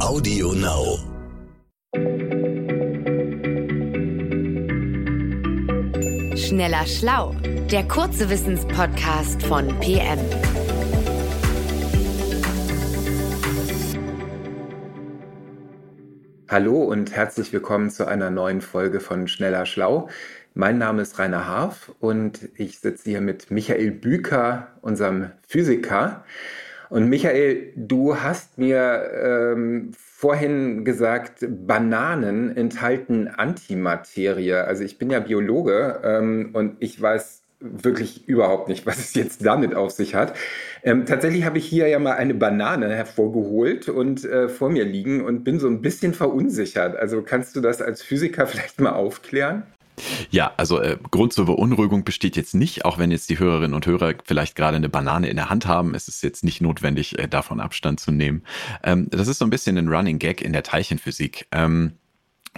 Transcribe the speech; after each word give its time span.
Audio 0.00 0.52
Now. 0.52 0.98
Schneller 6.36 6.86
Schlau, 6.86 7.34
der 7.70 7.82
kurze 7.88 8.30
Wissenspodcast 8.30 9.42
von 9.42 9.68
PM. 9.80 10.18
Hallo 16.48 16.84
und 16.84 17.10
herzlich 17.14 17.52
willkommen 17.52 17.90
zu 17.90 18.06
einer 18.06 18.30
neuen 18.30 18.60
Folge 18.60 19.00
von 19.00 19.26
Schneller 19.26 19.66
Schlau. 19.66 20.08
Mein 20.54 20.78
Name 20.78 21.02
ist 21.02 21.18
Rainer 21.18 21.46
Harf 21.46 21.92
und 21.98 22.48
ich 22.54 22.78
sitze 22.78 23.10
hier 23.10 23.20
mit 23.20 23.50
Michael 23.50 23.90
Büker, 23.90 24.68
unserem 24.80 25.32
Physiker. 25.46 26.24
Und 26.90 27.08
Michael, 27.08 27.72
du 27.76 28.16
hast 28.16 28.58
mir 28.58 29.10
ähm, 29.12 29.90
vorhin 29.94 30.84
gesagt, 30.84 31.46
Bananen 31.48 32.56
enthalten 32.56 33.28
Antimaterie. 33.28 34.54
Also 34.54 34.84
ich 34.84 34.98
bin 34.98 35.10
ja 35.10 35.20
Biologe 35.20 36.00
ähm, 36.02 36.50
und 36.54 36.76
ich 36.80 37.00
weiß 37.00 37.42
wirklich 37.60 38.28
überhaupt 38.28 38.68
nicht, 38.68 38.86
was 38.86 38.98
es 38.98 39.14
jetzt 39.14 39.44
damit 39.44 39.74
auf 39.74 39.90
sich 39.90 40.14
hat. 40.14 40.34
Ähm, 40.82 41.06
tatsächlich 41.06 41.44
habe 41.44 41.58
ich 41.58 41.66
hier 41.66 41.88
ja 41.88 41.98
mal 41.98 42.12
eine 42.12 42.34
Banane 42.34 42.94
hervorgeholt 42.94 43.88
und 43.88 44.24
äh, 44.24 44.48
vor 44.48 44.70
mir 44.70 44.84
liegen 44.84 45.24
und 45.24 45.44
bin 45.44 45.58
so 45.58 45.66
ein 45.66 45.82
bisschen 45.82 46.14
verunsichert. 46.14 46.96
Also 46.96 47.22
kannst 47.22 47.56
du 47.56 47.60
das 47.60 47.82
als 47.82 48.02
Physiker 48.02 48.46
vielleicht 48.48 48.80
mal 48.80 48.92
aufklären? 48.92 49.64
Ja, 50.30 50.52
also 50.56 50.80
äh, 50.80 50.98
Grund 51.10 51.32
zur 51.32 51.46
Beunruhigung 51.46 52.04
besteht 52.04 52.36
jetzt 52.36 52.54
nicht, 52.54 52.84
auch 52.84 52.98
wenn 52.98 53.10
jetzt 53.10 53.28
die 53.30 53.38
Hörerinnen 53.38 53.74
und 53.74 53.86
Hörer 53.86 54.14
vielleicht 54.24 54.54
gerade 54.54 54.76
eine 54.76 54.88
Banane 54.88 55.28
in 55.28 55.36
der 55.36 55.50
Hand 55.50 55.66
haben, 55.66 55.94
ist 55.94 56.08
es 56.08 56.22
jetzt 56.22 56.44
nicht 56.44 56.60
notwendig, 56.60 57.18
äh, 57.18 57.28
davon 57.28 57.60
Abstand 57.60 58.00
zu 58.00 58.10
nehmen. 58.10 58.42
Ähm, 58.82 59.08
das 59.10 59.28
ist 59.28 59.38
so 59.38 59.44
ein 59.44 59.50
bisschen 59.50 59.78
ein 59.78 59.88
Running 59.88 60.18
Gag 60.18 60.42
in 60.42 60.52
der 60.52 60.62
Teilchenphysik. 60.62 61.46
Ähm, 61.52 61.92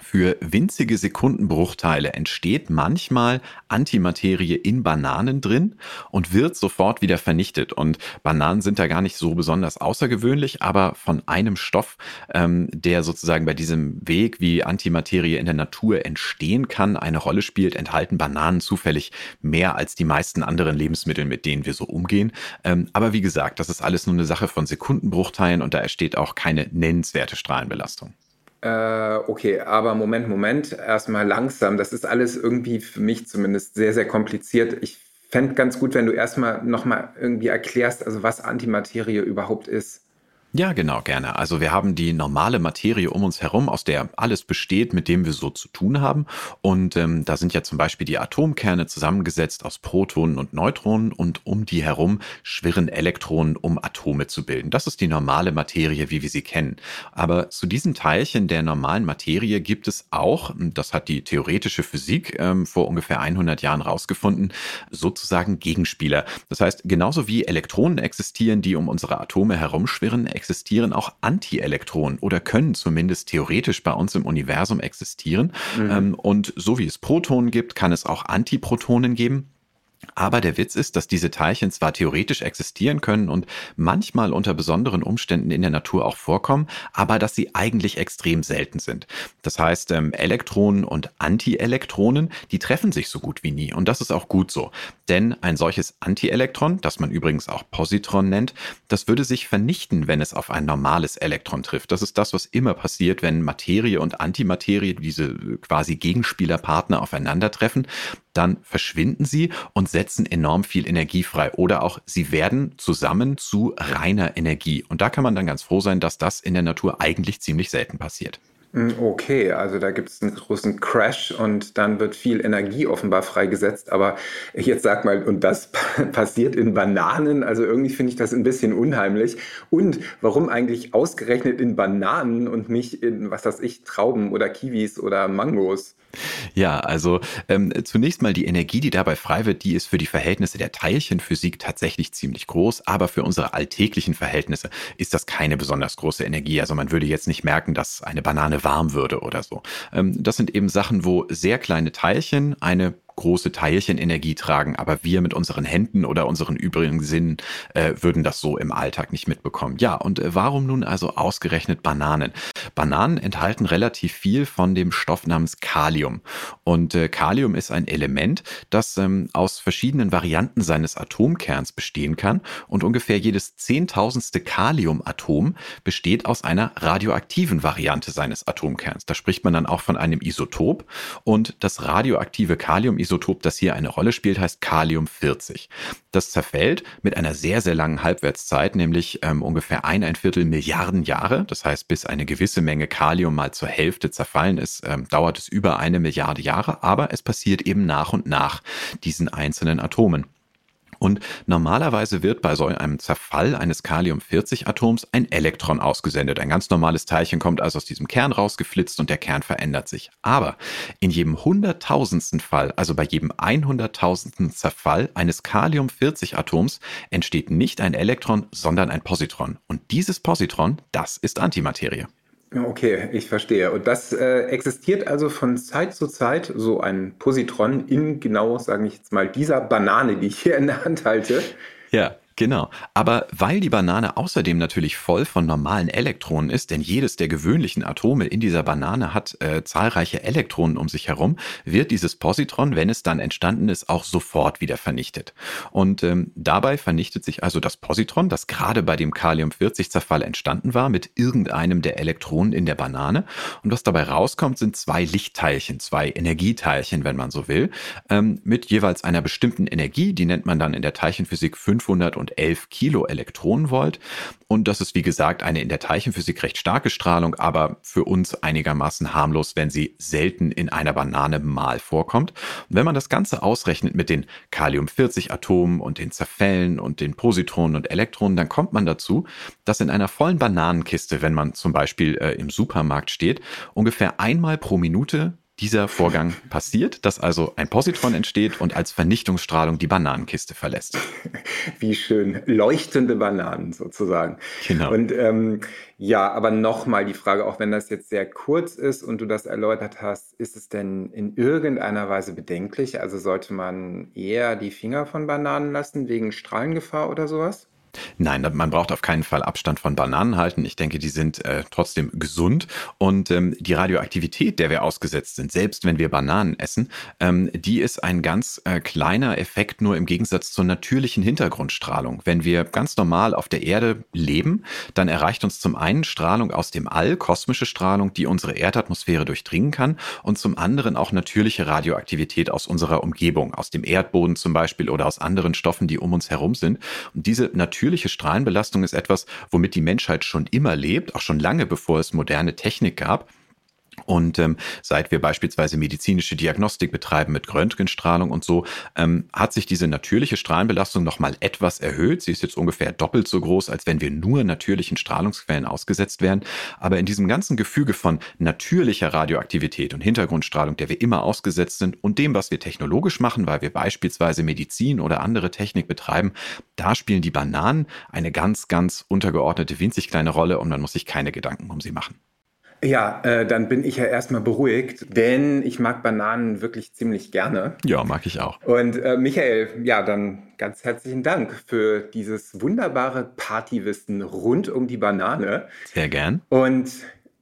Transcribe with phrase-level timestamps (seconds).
[0.03, 5.77] für winzige Sekundenbruchteile entsteht manchmal Antimaterie in Bananen drin
[6.11, 7.73] und wird sofort wieder vernichtet.
[7.73, 11.97] Und Bananen sind da gar nicht so besonders außergewöhnlich, aber von einem Stoff,
[12.35, 17.43] ähm, der sozusagen bei diesem Weg, wie Antimaterie in der Natur entstehen kann, eine Rolle
[17.43, 22.33] spielt, enthalten Bananen zufällig mehr als die meisten anderen Lebensmittel, mit denen wir so umgehen.
[22.65, 26.17] Ähm, aber wie gesagt, das ist alles nur eine Sache von Sekundenbruchteilen und da entsteht
[26.17, 28.15] auch keine nennenswerte Strahlenbelastung.
[28.63, 31.77] Äh, okay, aber Moment, Moment, erstmal langsam.
[31.77, 34.83] Das ist alles irgendwie für mich zumindest sehr, sehr kompliziert.
[34.83, 34.99] Ich
[35.31, 40.03] fände ganz gut, wenn du erstmal nochmal irgendwie erklärst, also was Antimaterie überhaupt ist.
[40.53, 41.37] Ja, genau, gerne.
[41.37, 45.25] Also wir haben die normale Materie um uns herum, aus der alles besteht, mit dem
[45.25, 46.27] wir so zu tun haben.
[46.61, 51.47] Und ähm, da sind ja zum Beispiel die Atomkerne zusammengesetzt aus Protonen und Neutronen und
[51.47, 54.71] um die herum schwirren Elektronen, um Atome zu bilden.
[54.71, 56.79] Das ist die normale Materie, wie wir sie kennen.
[57.13, 62.41] Aber zu diesen Teilchen der normalen Materie gibt es auch, das hat die theoretische Physik
[62.41, 64.53] ähm, vor ungefähr 100 Jahren rausgefunden,
[64.91, 66.25] sozusagen Gegenspieler.
[66.49, 72.41] Das heißt, genauso wie Elektronen existieren, die um unsere Atome herumschwirren, existieren auch Antielektronen oder
[72.41, 75.53] können zumindest theoretisch bei uns im Universum existieren.
[75.77, 75.91] Mhm.
[75.91, 79.51] Ähm, und so wie es Protonen gibt, kann es auch Antiprotonen geben.
[80.21, 85.03] Aber der Witz ist, dass diese Teilchen zwar theoretisch existieren können und manchmal unter besonderen
[85.03, 89.07] Umständen in der Natur auch vorkommen, aber dass sie eigentlich extrem selten sind.
[89.41, 93.73] Das heißt, ähm, Elektronen und Antielektronen, die treffen sich so gut wie nie.
[93.73, 94.73] Und das ist auch gut so.
[95.09, 98.53] Denn ein solches Antielektron, das man übrigens auch Positron nennt,
[98.89, 101.93] das würde sich vernichten, wenn es auf ein normales Elektron trifft.
[101.93, 107.87] Das ist das, was immer passiert, wenn Materie und Antimaterie, diese quasi Gegenspielerpartner aufeinandertreffen
[108.33, 111.53] dann verschwinden sie und setzen enorm viel Energie frei.
[111.55, 114.85] Oder auch sie werden zusammen zu reiner Energie.
[114.89, 117.71] Und da kann man dann ganz froh sein, dass das in der Natur eigentlich ziemlich
[117.71, 118.41] selten passiert.
[118.73, 123.23] Hm, okay, also da gibt es einen großen Crash und dann wird viel Energie offenbar
[123.23, 123.91] freigesetzt.
[123.91, 124.17] Aber
[124.55, 125.71] jetzt sag mal, und das
[126.13, 129.39] passiert in Bananen, also irgendwie finde ich das ein bisschen unheimlich.
[129.71, 135.01] Und warum eigentlich ausgerechnet in Bananen und nicht in, was weiß ich, Trauben oder Kiwis
[135.01, 135.97] oder Mangos?
[136.55, 140.07] Ja, also ähm, zunächst mal die Energie, die dabei frei wird, die ist für die
[140.07, 145.97] Verhältnisse der Teilchenphysik tatsächlich ziemlich groß, aber für unsere alltäglichen Verhältnisse ist das keine besonders
[145.97, 146.61] große Energie.
[146.61, 149.63] Also man würde jetzt nicht merken, dass eine Banane warm würde oder so.
[149.93, 155.21] Ähm, das sind eben Sachen, wo sehr kleine Teilchen eine große Teilchenenergie tragen, aber wir
[155.21, 157.37] mit unseren Händen oder unseren übrigen Sinnen
[157.75, 159.77] äh, würden das so im Alltag nicht mitbekommen.
[159.79, 162.33] Ja, und äh, warum nun also ausgerechnet Bananen?
[162.75, 166.21] Bananen enthalten relativ viel von dem Stoff namens Kalium.
[166.65, 172.41] Und äh, Kalium ist ein Element, das ähm, aus verschiedenen Varianten seines Atomkerns bestehen kann.
[172.69, 179.07] Und ungefähr jedes zehntausendste Kaliumatom besteht aus einer radioaktiven Variante seines Atomkerns.
[179.07, 180.85] Da spricht man dann auch von einem Isotop.
[181.25, 182.57] Und das radioaktive
[183.01, 185.69] Isotop, das hier eine Rolle spielt, heißt Kalium 40.
[186.13, 191.03] Das zerfällt mit einer sehr, sehr langen Halbwertszeit, nämlich ähm, ungefähr ein, ein Viertel Milliarden
[191.05, 191.45] Jahre.
[191.45, 195.49] Das heißt, bis eine gewisse Menge Kalium mal zur Hälfte zerfallen ist, ähm, dauert es
[195.49, 198.63] über eine Milliarde Jahre, aber es passiert eben nach und nach
[199.05, 200.27] diesen einzelnen Atomen.
[201.01, 206.39] Und normalerweise wird bei so einem Zerfall eines Kalium-40-Atoms ein Elektron ausgesendet.
[206.39, 210.11] Ein ganz normales Teilchen kommt also aus diesem Kern rausgeflitzt und der Kern verändert sich.
[210.21, 210.59] Aber
[211.01, 218.47] in jedem hunderttausendsten Fall, also bei jedem einhunderttausendsten Zerfall eines Kalium-40-Atoms, entsteht nicht ein Elektron,
[218.53, 219.59] sondern ein Positron.
[219.67, 222.07] Und dieses Positron, das ist Antimaterie.
[222.53, 223.71] Okay, ich verstehe.
[223.71, 228.87] Und das äh, existiert also von Zeit zu Zeit, so ein Positron in genau, sage
[228.87, 231.43] ich jetzt mal, dieser Banane, die ich hier in der Hand halte.
[231.93, 232.71] Ja, Genau.
[232.95, 237.85] Aber weil die Banane außerdem natürlich voll von normalen Elektronen ist, denn jedes der gewöhnlichen
[237.85, 242.89] Atome in dieser Banane hat äh, zahlreiche Elektronen um sich herum, wird dieses Positron, wenn
[242.89, 245.35] es dann entstanden ist, auch sofort wieder vernichtet.
[245.71, 250.89] Und ähm, dabei vernichtet sich also das Positron, das gerade bei dem Kalium-40-Zerfall entstanden war,
[250.89, 253.27] mit irgendeinem der Elektronen in der Banane.
[253.63, 257.71] Und was dabei rauskommt, sind zwei Lichtteilchen, zwei Energieteilchen, wenn man so will,
[258.09, 262.30] ähm, mit jeweils einer bestimmten Energie, die nennt man dann in der Teilchenphysik 500 und
[262.37, 264.01] 11 Kilo Elektronenvolt.
[264.49, 268.35] Und das ist, wie gesagt, eine in der Teilchenphysik recht starke Strahlung, aber für uns
[268.35, 272.33] einigermaßen harmlos, wenn sie selten in einer Banane mal vorkommt.
[272.69, 277.77] Und wenn man das Ganze ausrechnet mit den Kalium-40-Atomen und den Zerfällen und den Positronen
[277.77, 279.25] und Elektronen, dann kommt man dazu,
[279.65, 283.41] dass in einer vollen Bananenkiste, wenn man zum Beispiel äh, im Supermarkt steht,
[283.75, 289.79] ungefähr einmal pro Minute dieser Vorgang passiert, dass also ein Positron entsteht und als Vernichtungsstrahlung
[289.79, 290.99] die Bananenkiste verlässt.
[291.79, 292.43] Wie schön.
[292.47, 294.39] Leuchtende Bananen sozusagen.
[294.67, 294.93] Genau.
[294.93, 295.61] Und ähm,
[295.99, 299.45] ja, aber nochmal die Frage, auch wenn das jetzt sehr kurz ist und du das
[299.45, 303.01] erläutert hast, ist es denn in irgendeiner Weise bedenklich?
[303.01, 307.69] Also sollte man eher die Finger von Bananen lassen wegen Strahlengefahr oder sowas?
[308.19, 310.65] Nein, man braucht auf keinen Fall Abstand von Bananen halten.
[310.65, 312.67] Ich denke, die sind äh, trotzdem gesund.
[312.99, 316.89] Und ähm, die Radioaktivität, der wir ausgesetzt sind, selbst wenn wir Bananen essen,
[317.19, 322.23] ähm, die ist ein ganz äh, kleiner Effekt nur im Gegensatz zur natürlichen Hintergrundstrahlung.
[322.25, 324.65] Wenn wir ganz normal auf der Erde leben,
[324.95, 329.71] dann erreicht uns zum einen Strahlung aus dem All, kosmische Strahlung, die unsere Erdatmosphäre durchdringen
[329.71, 334.91] kann, und zum anderen auch natürliche Radioaktivität aus unserer Umgebung, aus dem Erdboden zum Beispiel
[334.91, 336.79] oder aus anderen Stoffen, die um uns herum sind.
[337.15, 341.39] Und diese natürliche natürliche Strahlenbelastung ist etwas, womit die Menschheit schon immer lebt, auch schon
[341.39, 343.31] lange bevor es moderne Technik gab.
[344.07, 348.65] Und ähm, seit wir beispielsweise medizinische Diagnostik betreiben mit Röntgenstrahlung und so,
[348.97, 352.23] ähm, hat sich diese natürliche Strahlenbelastung nochmal etwas erhöht.
[352.23, 356.43] Sie ist jetzt ungefähr doppelt so groß, als wenn wir nur natürlichen Strahlungsquellen ausgesetzt wären.
[356.79, 362.03] Aber in diesem ganzen Gefüge von natürlicher Radioaktivität und Hintergrundstrahlung, der wir immer ausgesetzt sind,
[362.03, 366.33] und dem, was wir technologisch machen, weil wir beispielsweise Medizin oder andere Technik betreiben,
[366.77, 371.07] da spielen die Bananen eine ganz, ganz untergeordnete, winzig kleine Rolle und man muss sich
[371.07, 372.17] keine Gedanken um sie machen.
[372.83, 377.75] Ja, äh, dann bin ich ja erstmal beruhigt, denn ich mag Bananen wirklich ziemlich gerne.
[377.85, 378.59] Ja, mag ich auch.
[378.65, 384.97] Und äh, Michael, ja, dann ganz herzlichen Dank für dieses wunderbare Partywissen rund um die
[384.97, 385.67] Banane.
[385.93, 386.41] Sehr gern.
[386.49, 386.91] Und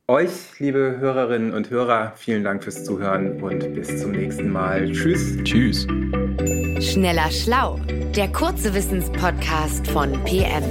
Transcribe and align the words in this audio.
euch, 0.08 0.58
liebe 0.58 0.96
Hörerinnen 0.98 1.52
und 1.52 1.70
Hörer, 1.70 2.14
vielen 2.16 2.42
Dank 2.42 2.64
fürs 2.64 2.84
Zuhören 2.84 3.42
und 3.42 3.74
bis 3.74 4.00
zum 4.00 4.12
nächsten 4.12 4.50
Mal. 4.50 4.90
Tschüss. 4.90 5.36
Tschüss. 5.44 5.86
Schneller 6.80 7.30
Schlau, 7.30 7.78
der 8.16 8.28
kurze 8.28 8.74
Wissenspodcast 8.74 9.86
von 9.88 10.12
PM. 10.24 10.64